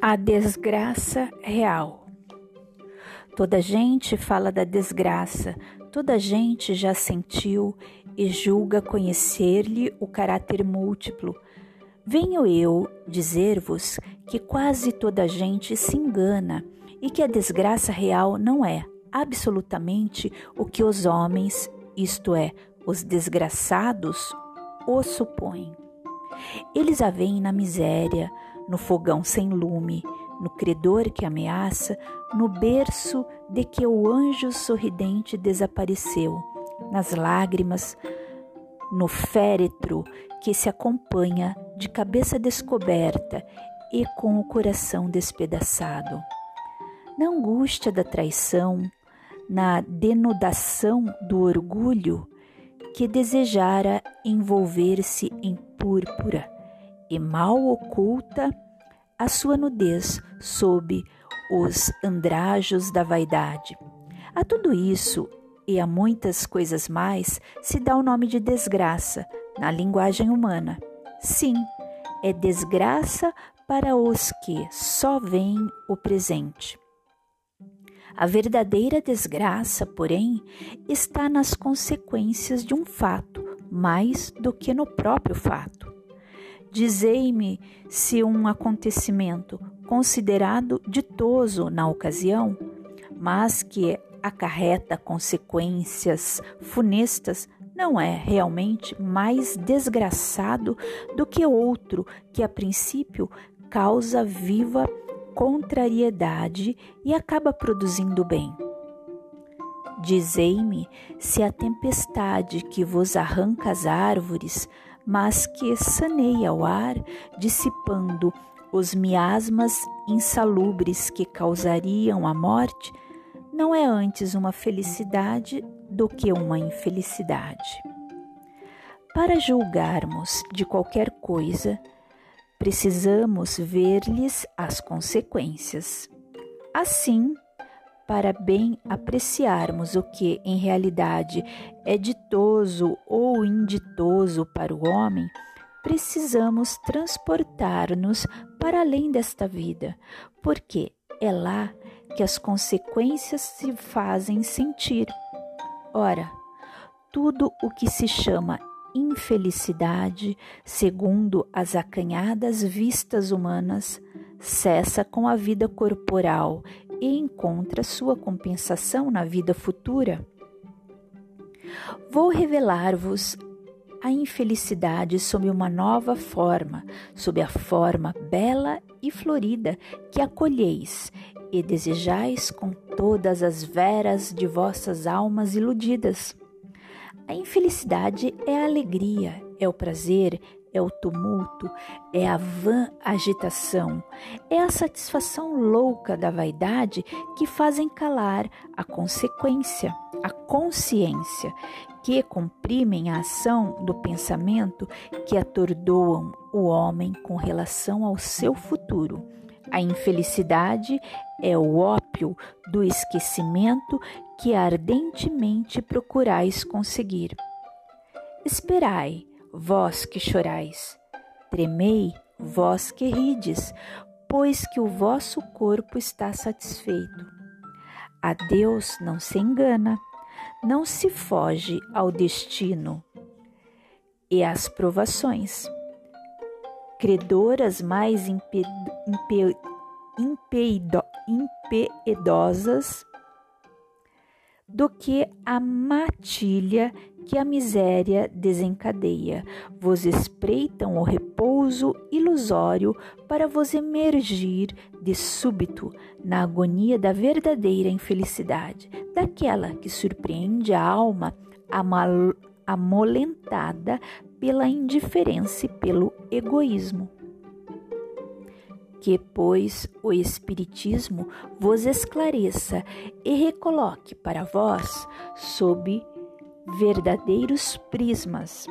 A 0.00 0.14
desgraça 0.14 1.28
real. 1.42 2.06
Toda 3.34 3.60
gente 3.60 4.16
fala 4.16 4.52
da 4.52 4.62
desgraça, 4.62 5.56
toda 5.90 6.16
gente 6.20 6.72
já 6.72 6.94
sentiu 6.94 7.76
e 8.16 8.28
julga 8.28 8.80
conhecer-lhe 8.80 9.92
o 9.98 10.06
caráter 10.06 10.64
múltiplo. 10.64 11.34
Venho 12.06 12.46
eu 12.46 12.88
dizer-vos 13.08 13.98
que 14.28 14.38
quase 14.38 14.92
toda 14.92 15.26
gente 15.26 15.76
se 15.76 15.96
engana 15.96 16.64
e 17.02 17.10
que 17.10 17.22
a 17.22 17.26
desgraça 17.26 17.90
real 17.90 18.38
não 18.38 18.64
é 18.64 18.84
absolutamente 19.10 20.32
o 20.56 20.64
que 20.64 20.84
os 20.84 21.06
homens, 21.06 21.68
isto 21.96 22.36
é, 22.36 22.52
os 22.86 23.02
desgraçados, 23.02 24.32
o 24.86 25.02
supõem. 25.02 25.72
Eles 26.72 27.02
a 27.02 27.10
veem 27.10 27.40
na 27.40 27.50
miséria, 27.50 28.30
no 28.68 28.76
fogão 28.76 29.24
sem 29.24 29.48
lume, 29.48 30.02
no 30.40 30.50
credor 30.50 31.10
que 31.10 31.24
ameaça, 31.24 31.98
no 32.34 32.48
berço 32.48 33.24
de 33.48 33.64
que 33.64 33.86
o 33.86 34.06
anjo 34.08 34.52
sorridente 34.52 35.36
desapareceu, 35.36 36.38
nas 36.92 37.14
lágrimas, 37.14 37.96
no 38.92 39.08
féretro 39.08 40.04
que 40.42 40.54
se 40.54 40.68
acompanha 40.68 41.56
de 41.76 41.88
cabeça 41.88 42.38
descoberta 42.38 43.44
e 43.92 44.04
com 44.16 44.38
o 44.38 44.44
coração 44.44 45.08
despedaçado. 45.08 46.20
Na 47.18 47.26
angústia 47.26 47.90
da 47.90 48.04
traição, 48.04 48.82
na 49.48 49.80
denudação 49.80 51.04
do 51.28 51.40
orgulho 51.40 52.28
que 52.94 53.08
desejara 53.08 54.02
envolver-se 54.24 55.32
em 55.42 55.56
púrpura 55.78 56.57
e 57.10 57.18
mal 57.18 57.56
oculta 57.68 58.50
a 59.18 59.28
sua 59.28 59.56
nudez 59.56 60.22
sob 60.40 61.02
os 61.50 61.90
andrajos 62.04 62.92
da 62.92 63.02
vaidade. 63.02 63.76
A 64.34 64.44
tudo 64.44 64.72
isso 64.72 65.28
e 65.66 65.80
a 65.80 65.86
muitas 65.86 66.46
coisas 66.46 66.88
mais 66.88 67.40
se 67.62 67.80
dá 67.80 67.96
o 67.96 68.02
nome 68.02 68.26
de 68.26 68.40
desgraça 68.40 69.26
na 69.58 69.70
linguagem 69.70 70.30
humana. 70.30 70.78
Sim, 71.20 71.54
é 72.22 72.32
desgraça 72.32 73.32
para 73.66 73.96
os 73.96 74.32
que 74.44 74.66
só 74.70 75.20
veem 75.20 75.58
o 75.88 75.96
presente. 75.96 76.78
A 78.16 78.26
verdadeira 78.26 79.00
desgraça, 79.00 79.86
porém, 79.86 80.42
está 80.88 81.28
nas 81.28 81.54
consequências 81.54 82.64
de 82.64 82.74
um 82.74 82.84
fato, 82.84 83.44
mais 83.70 84.32
do 84.40 84.52
que 84.52 84.74
no 84.74 84.86
próprio 84.86 85.36
fato. 85.36 85.77
Dizei-me 86.70 87.60
se 87.88 88.22
um 88.22 88.46
acontecimento 88.46 89.58
considerado 89.86 90.80
ditoso 90.86 91.70
na 91.70 91.88
ocasião, 91.88 92.56
mas 93.16 93.62
que 93.62 93.98
acarreta 94.22 94.96
consequências 94.96 96.42
funestas, 96.60 97.48
não 97.74 97.98
é 97.98 98.14
realmente 98.14 99.00
mais 99.00 99.56
desgraçado 99.56 100.76
do 101.16 101.24
que 101.24 101.46
outro 101.46 102.04
que 102.32 102.42
a 102.42 102.48
princípio 102.48 103.30
causa 103.70 104.24
viva 104.24 104.86
contrariedade 105.34 106.76
e 107.04 107.14
acaba 107.14 107.52
produzindo 107.52 108.24
bem. 108.24 108.52
Dizei-me 110.00 110.88
se 111.18 111.42
a 111.42 111.52
tempestade 111.52 112.62
que 112.64 112.84
vos 112.84 113.16
arranca 113.16 113.70
as 113.70 113.86
árvores 113.86 114.68
mas 115.08 115.46
que 115.46 115.74
saneia 115.74 116.52
o 116.52 116.66
ar, 116.66 116.94
dissipando 117.38 118.30
os 118.70 118.94
miasmas 118.94 119.72
insalubres 120.06 121.08
que 121.08 121.24
causariam 121.24 122.26
a 122.26 122.34
morte, 122.34 122.92
não 123.50 123.74
é 123.74 123.86
antes 123.86 124.34
uma 124.34 124.52
felicidade 124.52 125.64
do 125.88 126.10
que 126.10 126.30
uma 126.30 126.58
infelicidade. 126.58 127.82
Para 129.14 129.40
julgarmos 129.40 130.42
de 130.52 130.66
qualquer 130.66 131.10
coisa, 131.22 131.80
precisamos 132.58 133.56
ver-lhes 133.56 134.46
as 134.58 134.78
consequências. 134.78 136.06
Assim, 136.74 137.32
para 138.08 138.32
bem 138.32 138.78
apreciarmos 138.88 139.94
o 139.94 140.02
que 140.02 140.40
em 140.42 140.56
realidade 140.56 141.44
é 141.84 141.98
ditoso 141.98 142.96
ou 143.06 143.44
inditoso 143.44 144.46
para 144.46 144.74
o 144.74 144.82
homem, 144.88 145.28
precisamos 145.82 146.78
transportar-nos 146.86 148.26
para 148.58 148.80
além 148.80 149.12
desta 149.12 149.46
vida, 149.46 149.94
porque 150.42 150.90
é 151.20 151.30
lá 151.30 151.70
que 152.16 152.22
as 152.22 152.38
consequências 152.38 153.42
se 153.42 153.76
fazem 153.76 154.42
sentir. 154.42 155.06
Ora, 155.92 156.32
tudo 157.12 157.52
o 157.62 157.68
que 157.68 157.90
se 157.90 158.08
chama 158.08 158.58
infelicidade, 158.94 160.34
segundo 160.64 161.46
as 161.52 161.76
acanhadas 161.76 162.62
vistas 162.62 163.32
humanas, 163.32 164.00
cessa 164.38 165.04
com 165.04 165.28
a 165.28 165.36
vida 165.36 165.68
corporal 165.68 166.62
e 167.00 167.18
encontra 167.18 167.82
sua 167.82 168.16
compensação 168.16 169.10
na 169.10 169.24
vida 169.24 169.54
futura. 169.54 170.26
Vou 172.10 172.28
revelar-vos 172.28 173.36
a 174.02 174.10
infelicidade 174.10 175.18
sob 175.18 175.50
uma 175.50 175.68
nova 175.68 176.14
forma, 176.14 176.84
sob 177.14 177.40
a 177.40 177.48
forma 177.48 178.14
bela 178.30 178.80
e 179.02 179.10
florida 179.10 179.76
que 180.10 180.20
acolheis 180.20 181.12
e 181.50 181.62
desejais 181.62 182.50
com 182.50 182.70
todas 182.70 183.42
as 183.42 183.62
veras 183.62 184.32
de 184.32 184.46
vossas 184.46 185.06
almas 185.06 185.54
iludidas. 185.54 186.36
A 187.26 187.34
infelicidade 187.34 188.34
é 188.46 188.62
a 188.62 188.64
alegria, 188.64 189.42
é 189.58 189.68
o 189.68 189.72
prazer, 189.72 190.40
é 190.72 190.80
o 190.80 190.90
tumulto, 190.90 191.70
é 192.12 192.28
a 192.28 192.36
vã 192.36 192.90
agitação, 193.04 194.02
é 194.50 194.58
a 194.58 194.70
satisfação 194.70 195.54
louca 195.60 196.16
da 196.16 196.30
vaidade 196.30 197.04
que 197.36 197.46
fazem 197.46 197.88
calar 197.88 198.48
a 198.76 198.84
consequência, 198.84 199.94
a 200.22 200.30
consciência, 200.30 201.52
que 202.02 202.22
comprimem 202.22 203.10
a 203.10 203.18
ação 203.18 203.84
do 203.84 203.94
pensamento 203.94 204.88
que 205.26 205.36
atordoam 205.36 206.32
o 206.52 206.64
homem 206.64 207.12
com 207.22 207.36
relação 207.36 208.04
ao 208.04 208.16
seu 208.16 208.54
futuro. 208.54 209.26
A 209.70 209.80
infelicidade 209.80 210.98
é 211.42 211.56
o 211.56 211.76
ópio 211.76 212.36
do 212.72 212.82
esquecimento 212.82 214.00
que 214.38 214.54
ardentemente 214.54 215.82
procurais 215.82 216.64
conseguir. 216.64 217.36
Esperai, 218.44 219.27
vós 219.52 220.04
que 220.04 220.20
chorais. 220.20 220.98
Tremei, 221.50 222.12
vós 222.38 222.90
que 222.90 223.08
rides, 223.08 223.72
pois 224.28 224.66
que 224.68 224.80
o 224.80 224.86
vosso 224.86 225.40
corpo 225.52 225.96
está 225.98 226.32
satisfeito. 226.32 227.26
A 228.22 228.34
Deus 228.34 228.96
não 229.00 229.18
se 229.18 229.38
engana, 229.38 229.98
não 230.62 230.84
se 230.84 231.08
foge 231.08 231.78
ao 231.94 232.10
destino 232.10 233.02
e 234.30 234.44
às 234.44 234.68
provações. 234.68 235.66
Credoras 236.98 237.80
mais 237.80 238.28
impiedosas 241.48 243.06
do 244.68 244.90
que 244.90 245.26
a 245.46 245.58
matilha 245.58 246.92
que 247.28 247.36
a 247.36 247.44
miséria 247.44 248.28
desencadeia. 248.34 249.44
Vos 249.78 250.06
espreitam 250.06 250.96
o 250.96 251.02
repouso 251.02 251.94
ilusório 252.10 252.96
para 253.28 253.46
vos 253.46 253.74
emergir 253.74 254.74
de 255.02 255.14
súbito 255.14 255.92
na 256.24 256.42
agonia 256.42 256.98
da 256.98 257.12
verdadeira 257.12 257.90
infelicidade, 257.90 258.90
daquela 259.14 259.74
que 259.74 259.90
surpreende 259.90 260.72
a 260.72 260.82
alma 260.82 261.36
amolentada 262.66 264.00
pela 264.40 264.66
indiferença 264.66 265.66
e 265.66 265.68
pelo 265.68 266.10
egoísmo 266.30 267.10
que, 269.00 269.16
pois, 269.16 269.86
o 270.02 270.12
Espiritismo 270.12 271.28
vos 271.60 271.86
esclareça 271.86 272.84
e 273.24 273.34
recoloque 273.36 274.12
para 274.12 274.42
vós 274.42 275.06
sob 275.36 276.04
verdadeiros 276.76 277.76
prismas. 277.90 278.66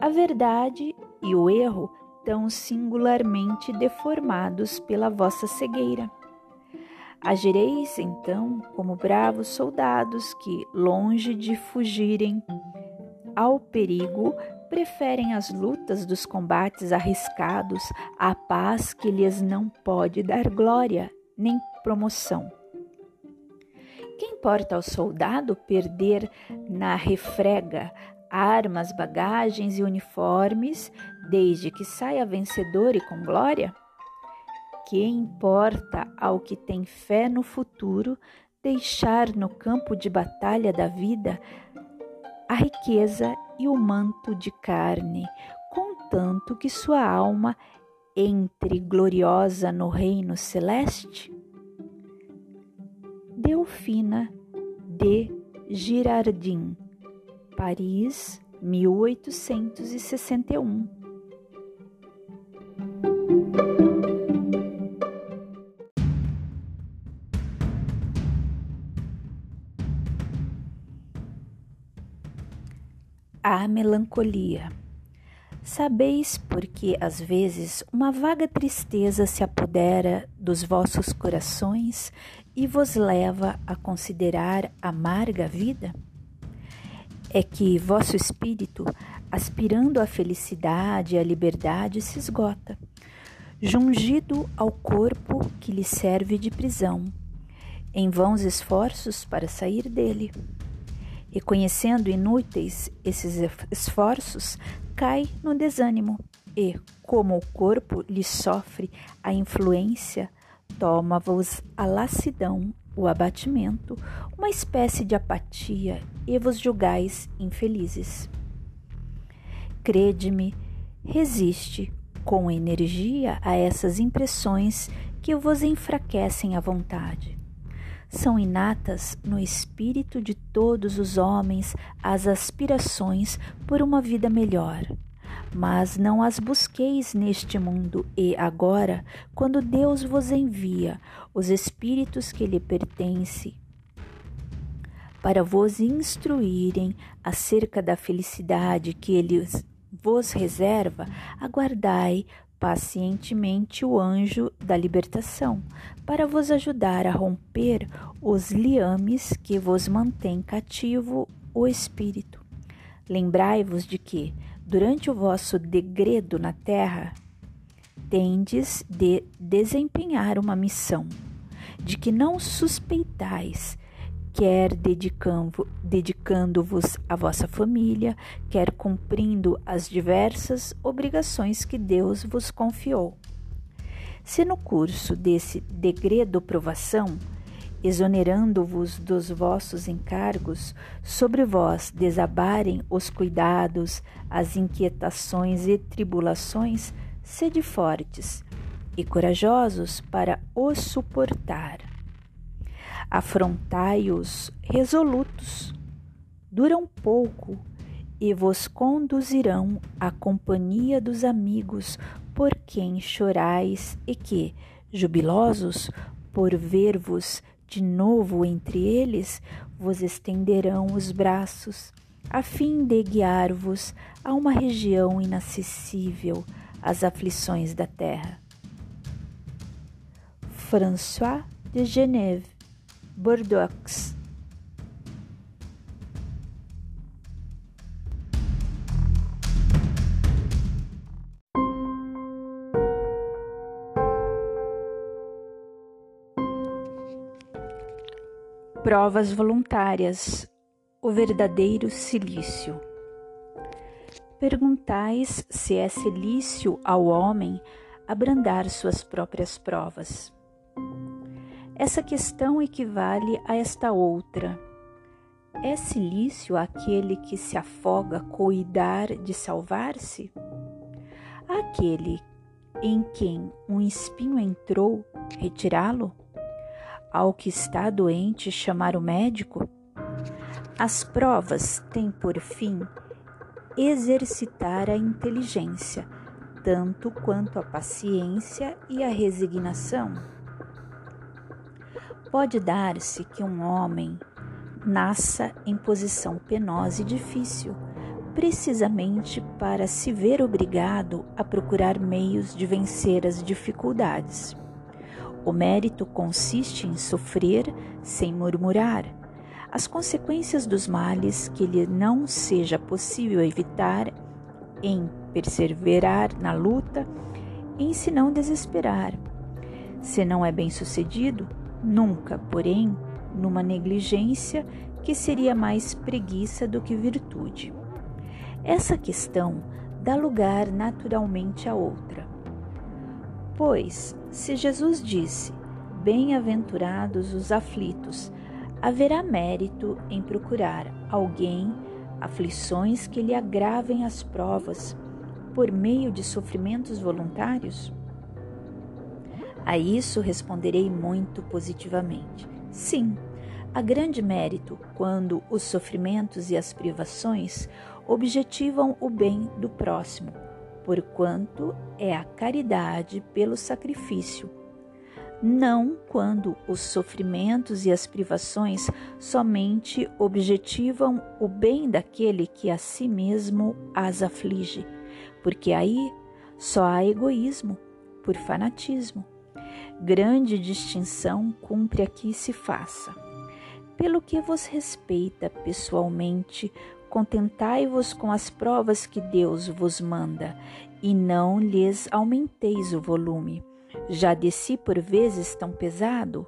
A 0.00 0.08
verdade 0.08 0.94
e 1.22 1.34
o 1.34 1.48
erro 1.48 1.90
tão 2.24 2.50
singularmente 2.50 3.72
deformados 3.72 4.80
pela 4.80 5.08
vossa 5.08 5.46
cegueira. 5.46 6.10
Agireis 7.20 7.98
então 7.98 8.60
como 8.74 8.96
bravos 8.96 9.48
soldados 9.48 10.34
que, 10.34 10.66
longe 10.74 11.34
de 11.34 11.56
fugirem 11.56 12.42
ao 13.34 13.58
perigo 13.58 14.34
preferem 14.68 15.34
as 15.34 15.50
lutas 15.50 16.04
dos 16.04 16.26
combates 16.26 16.92
arriscados 16.92 17.82
à 18.18 18.34
paz 18.34 18.92
que 18.92 19.10
lhes 19.10 19.40
não 19.40 19.68
pode 19.68 20.22
dar 20.22 20.50
glória 20.50 21.10
nem 21.36 21.58
promoção. 21.82 22.63
Que 24.18 24.26
importa 24.26 24.76
ao 24.76 24.82
soldado 24.82 25.56
perder 25.56 26.30
na 26.68 26.94
refrega 26.94 27.92
armas, 28.30 28.90
bagagens 28.96 29.78
e 29.78 29.82
uniformes, 29.82 30.92
desde 31.30 31.70
que 31.70 31.84
saia 31.84 32.26
vencedor 32.26 32.96
e 32.96 33.00
com 33.00 33.22
glória? 33.22 33.74
Que 34.88 35.02
importa 35.04 36.06
ao 36.18 36.40
que 36.40 36.56
tem 36.56 36.84
fé 36.84 37.28
no 37.28 37.42
futuro 37.42 38.18
deixar 38.62 39.34
no 39.34 39.48
campo 39.48 39.94
de 39.94 40.08
batalha 40.08 40.72
da 40.72 40.86
vida 40.86 41.40
a 42.48 42.54
riqueza 42.54 43.34
e 43.58 43.66
o 43.68 43.76
manto 43.76 44.34
de 44.34 44.50
carne, 44.60 45.24
contanto 45.70 46.56
que 46.56 46.68
sua 46.68 47.02
alma 47.02 47.56
entre 48.16 48.78
gloriosa 48.78 49.72
no 49.72 49.88
reino 49.88 50.36
celeste? 50.36 51.33
Delfina 53.44 54.32
de 54.88 55.28
Girardin, 55.68 56.74
Paris, 57.54 58.40
1861. 58.62 60.88
A 73.42 73.68
melancolia. 73.68 74.83
Sabeis 75.64 76.36
porque 76.36 76.94
às 77.00 77.18
vezes 77.18 77.82
uma 77.90 78.12
vaga 78.12 78.46
tristeza 78.46 79.24
se 79.24 79.42
apodera 79.42 80.28
dos 80.38 80.62
vossos 80.62 81.10
corações 81.10 82.12
e 82.54 82.66
vos 82.66 82.96
leva 82.96 83.58
a 83.66 83.74
considerar 83.74 84.70
amarga 84.80 85.46
a 85.46 85.48
vida? 85.48 85.94
É 87.30 87.42
que 87.42 87.78
vosso 87.78 88.14
espírito, 88.14 88.84
aspirando 89.32 90.02
à 90.02 90.06
felicidade 90.06 91.16
e 91.16 91.18
à 91.18 91.22
liberdade, 91.24 92.02
se 92.02 92.18
esgota, 92.18 92.78
jungido 93.60 94.48
ao 94.58 94.70
corpo 94.70 95.50
que 95.60 95.72
lhe 95.72 95.82
serve 95.82 96.36
de 96.36 96.50
prisão, 96.50 97.06
em 97.94 98.10
vãos 98.10 98.42
esforços 98.42 99.24
para 99.24 99.48
sair 99.48 99.88
dele. 99.88 100.30
E 101.34 101.40
conhecendo 101.40 102.08
inúteis 102.08 102.90
esses 103.04 103.50
esforços, 103.70 104.56
cai 104.94 105.26
no 105.42 105.54
desânimo 105.54 106.18
e, 106.56 106.78
como 107.02 107.36
o 107.36 107.46
corpo 107.46 108.04
lhe 108.08 108.22
sofre 108.22 108.88
a 109.20 109.32
influência, 109.32 110.30
toma-vos 110.78 111.60
a 111.76 111.84
lassidão, 111.84 112.72
o 112.96 113.08
abatimento, 113.08 113.98
uma 114.38 114.48
espécie 114.48 115.04
de 115.04 115.16
apatia 115.16 116.00
e 116.24 116.38
vos 116.38 116.60
julgais 116.60 117.28
infelizes. 117.40 118.30
Crede-me, 119.82 120.54
resiste 121.04 121.92
com 122.24 122.50
energia 122.50 123.38
a 123.42 123.54
essas 123.54 123.98
impressões 123.98 124.88
que 125.20 125.34
vos 125.34 125.62
enfraquecem 125.62 126.56
a 126.56 126.60
vontade. 126.60 127.36
São 128.14 128.38
inatas 128.38 129.18
no 129.24 129.40
espírito 129.40 130.22
de 130.22 130.34
todos 130.34 131.00
os 131.00 131.18
homens 131.18 131.74
as 132.00 132.28
aspirações 132.28 133.40
por 133.66 133.82
uma 133.82 134.00
vida 134.00 134.30
melhor. 134.30 134.86
Mas 135.52 135.98
não 135.98 136.22
as 136.22 136.38
busqueis 136.38 137.12
neste 137.12 137.58
mundo, 137.58 138.06
e 138.16 138.36
agora, 138.36 139.04
quando 139.34 139.60
Deus 139.60 140.04
vos 140.04 140.30
envia 140.30 141.00
os 141.34 141.50
espíritos 141.50 142.30
que 142.30 142.46
lhe 142.46 142.60
pertencem, 142.60 143.54
para 145.20 145.42
vos 145.42 145.80
instruírem 145.80 146.94
acerca 147.22 147.82
da 147.82 147.96
felicidade 147.96 148.94
que 148.94 149.12
Ele 149.12 149.44
vos 149.90 150.30
reserva, 150.30 151.06
aguardai 151.40 152.26
pacientemente 152.64 153.84
o 153.84 154.00
anjo 154.00 154.50
da 154.58 154.74
libertação, 154.74 155.62
para 156.06 156.26
vos 156.26 156.50
ajudar 156.50 157.06
a 157.06 157.10
romper 157.10 157.86
os 158.22 158.52
liames 158.52 159.34
que 159.42 159.58
vos 159.58 159.86
mantém 159.86 160.40
cativo 160.40 161.28
o 161.52 161.68
espírito. 161.68 162.40
Lembrai-vos 163.06 163.84
de 163.84 163.98
que, 163.98 164.32
durante 164.66 165.10
o 165.10 165.14
vosso 165.14 165.58
degredo 165.58 166.38
na 166.38 166.54
terra, 166.54 167.12
tendes 168.08 168.82
de 168.88 169.22
desempenhar 169.38 170.38
uma 170.38 170.56
missão, 170.56 171.06
de 171.78 171.98
que 171.98 172.10
não 172.10 172.40
suspeitais 172.40 173.76
quer 174.34 174.74
dedicando-vos 174.74 175.68
dedicando 175.82 176.66
à 177.08 177.14
vossa 177.14 177.46
família, 177.46 178.16
quer 178.50 178.72
cumprindo 178.72 179.60
as 179.64 179.88
diversas 179.88 180.74
obrigações 180.82 181.64
que 181.64 181.78
Deus 181.78 182.24
vos 182.24 182.50
confiou. 182.50 183.16
Se 184.24 184.44
no 184.44 184.56
curso 184.56 185.14
desse 185.14 185.60
degredo 185.60 186.40
provação, 186.40 187.16
exonerando-vos 187.82 188.98
dos 188.98 189.30
vossos 189.30 189.86
encargos, 189.86 190.74
sobre 191.00 191.44
vós 191.44 191.92
desabarem 191.94 192.82
os 192.90 193.08
cuidados, 193.08 194.02
as 194.28 194.56
inquietações 194.56 195.68
e 195.68 195.78
tribulações, 195.78 196.92
sede 197.22 197.62
fortes 197.62 198.44
e 198.96 199.04
corajosos 199.04 200.00
para 200.00 200.40
os 200.56 200.78
suportar 200.78 201.93
Afrontai-os 203.10 204.50
resolutos, 204.62 205.72
duram 206.50 206.86
pouco 206.86 207.58
e 208.20 208.32
vos 208.32 208.66
conduzirão 208.66 209.80
à 209.98 210.10
companhia 210.10 211.00
dos 211.00 211.24
amigos 211.24 211.98
por 212.34 212.50
quem 212.66 213.00
chorais 213.00 213.98
e 214.06 214.14
que, 214.14 214.54
jubilosos 214.92 215.90
por 216.32 216.56
ver-vos 216.56 217.42
de 217.66 217.82
novo 217.82 218.44
entre 218.44 218.78
eles, 218.78 219.42
vos 219.78 220.02
estenderão 220.02 220.86
os 220.86 221.12
braços, 221.12 221.92
a 222.30 222.42
fim 222.42 222.84
de 222.84 223.02
guiar-vos 223.02 223.94
a 224.24 224.32
uma 224.32 224.52
região 224.52 225.20
inacessível 225.20 226.44
às 226.80 227.04
aflições 227.04 227.74
da 227.74 227.86
terra. 227.86 228.40
François 230.50 231.44
de 231.72 231.84
Geneve 231.84 232.53
Bordeaux. 233.16 234.14
Provas 248.82 249.32
voluntárias. 249.32 250.50
O 251.00 251.10
verdadeiro 251.10 251.90
silício. 251.90 252.80
Perguntais 254.40 255.46
se 255.48 255.76
é 255.76 255.88
silício 255.88 256.80
ao 256.84 257.04
homem 257.06 257.60
abrandar 258.08 258.68
suas 258.68 259.04
próprias 259.04 259.56
provas. 259.56 260.32
Essa 261.76 262.04
questão 262.04 262.62
equivale 262.62 263.40
a 263.44 263.56
esta 263.56 263.90
outra. 263.90 264.58
É 265.62 265.74
silício 265.74 266.56
aquele 266.56 267.16
que 267.16 267.36
se 267.36 267.58
afoga 267.58 268.20
cuidar 268.20 269.08
de 269.08 269.34
salvar-se? 269.34 270.32
Aquele 271.48 272.20
em 272.80 273.02
quem 273.14 273.52
um 273.68 273.80
espinho 273.80 274.38
entrou, 274.38 275.04
retirá-lo? 275.38 276.14
Ao 277.12 277.34
que 277.34 277.48
está 277.48 277.90
doente, 277.90 278.52
chamar 278.52 278.96
o 278.96 279.00
médico? 279.00 279.68
As 280.78 281.02
provas 281.02 281.82
têm 281.92 282.10
por 282.10 282.38
fim 282.40 282.80
exercitar 283.76 284.88
a 284.88 284.96
inteligência, 284.96 286.06
tanto 286.62 287.10
quanto 287.10 287.58
a 287.58 287.62
paciência 287.64 288.76
e 288.88 289.02
a 289.02 289.08
resignação. 289.08 290.33
Pode 292.34 292.58
dar-se 292.58 293.22
que 293.22 293.44
um 293.44 293.62
homem 293.62 294.18
nasça 294.84 295.52
em 295.64 295.76
posição 295.76 296.36
penosa 296.36 297.02
e 297.02 297.04
difícil, 297.04 297.76
precisamente 298.34 299.40
para 299.56 299.86
se 299.86 300.12
ver 300.12 300.42
obrigado 300.42 301.24
a 301.36 301.44
procurar 301.44 301.96
meios 301.96 302.52
de 302.52 302.66
vencer 302.66 303.24
as 303.24 303.40
dificuldades. 303.40 304.56
O 305.44 305.52
mérito 305.52 306.04
consiste 306.04 306.88
em 306.88 306.96
sofrer 306.96 307.72
sem 308.02 308.34
murmurar. 308.34 309.04
as 309.70 309.86
consequências 309.86 310.66
dos 310.66 310.88
males 310.88 311.46
que 311.46 311.64
lhe 311.64 311.86
não 311.86 312.26
seja 312.26 312.80
possível 312.80 313.44
evitar 313.44 314.12
em 314.82 315.08
perseverar 315.32 316.36
na 316.40 316.52
luta, 316.52 317.06
em 317.78 317.92
se 317.92 318.10
não 318.10 318.32
desesperar. 318.32 319.14
Se 320.02 320.24
não 320.24 320.44
é 320.44 320.50
bem 320.50 320.68
sucedido, 320.68 321.46
nunca, 321.84 322.38
porém, 322.50 322.96
numa 323.34 323.62
negligência 323.62 324.66
que 325.02 325.14
seria 325.14 325.54
mais 325.54 325.94
preguiça 325.94 326.66
do 326.66 326.80
que 326.80 326.96
virtude. 326.96 327.72
Essa 328.64 328.96
questão 328.96 329.62
dá 330.02 330.16
lugar 330.16 330.72
naturalmente 330.72 331.68
a 331.68 331.74
outra. 331.74 332.26
Pois, 333.56 334.16
se 334.30 334.56
Jesus 334.56 335.02
disse: 335.02 335.52
Bem-aventurados 336.02 337.34
os 337.34 337.52
aflitos, 337.52 338.32
haverá 338.80 339.22
mérito 339.22 339.96
em 340.10 340.20
procurar 340.22 340.92
alguém 341.10 341.72
aflições 342.20 343.06
que 343.06 343.20
lhe 343.20 343.34
agravem 343.34 344.04
as 344.04 344.22
provas 344.22 344.96
por 345.54 345.70
meio 345.70 346.10
de 346.10 346.24
sofrimentos 346.24 346.98
voluntários? 346.98 347.92
A 349.64 349.78
isso 349.78 350.20
responderei 350.20 350.90
muito 350.90 351.42
positivamente. 351.42 352.48
Sim, 352.70 353.16
há 353.72 353.80
grande 353.80 354.20
mérito 354.20 354.78
quando 354.94 355.42
os 355.50 355.62
sofrimentos 355.62 356.50
e 356.50 356.56
as 356.56 356.72
privações 356.72 357.68
objetivam 358.06 358.96
o 359.00 359.08
bem 359.08 359.50
do 359.58 359.68
próximo, 359.68 360.32
porquanto 360.84 361.74
é 361.98 362.14
a 362.14 362.24
caridade 362.24 363.22
pelo 363.32 363.56
sacrifício 363.56 364.50
não 365.44 365.98
quando 366.08 366.56
os 366.66 366.80
sofrimentos 366.80 367.84
e 367.84 367.92
as 367.92 368.06
privações 368.06 368.90
somente 369.18 370.10
objetivam 370.18 371.22
o 371.38 371.46
bem 371.46 371.90
daquele 371.90 372.46
que 372.46 372.70
a 372.70 372.78
si 372.78 373.06
mesmo 373.06 373.76
as 373.94 374.22
aflige, 374.22 374.86
porque 375.42 375.72
aí 375.72 376.10
só 376.56 376.84
há 376.84 377.04
egoísmo 377.04 377.76
por 378.22 378.34
fanatismo. 378.36 379.33
Grande 380.00 380.58
distinção 380.58 381.52
cumpre 381.60 382.02
aqui 382.02 382.32
se 382.32 382.52
faça. 382.52 383.14
Pelo 383.96 384.20
que 384.20 384.40
vos 384.40 384.66
respeita 384.66 385.48
pessoalmente, 385.48 386.72
contentai-vos 387.08 388.12
com 388.12 388.32
as 388.32 388.50
provas 388.50 389.06
que 389.06 389.20
Deus 389.20 389.68
vos 389.68 390.00
manda, 390.00 390.56
e 391.02 391.14
não 391.14 391.60
lhes 391.60 392.08
aumenteis 392.10 392.92
o 392.92 393.00
volume 393.00 393.62
já 394.08 394.34
desci 394.34 394.76
por 394.76 394.98
vezes 394.98 395.54
tão 395.54 395.70
pesado, 395.70 396.46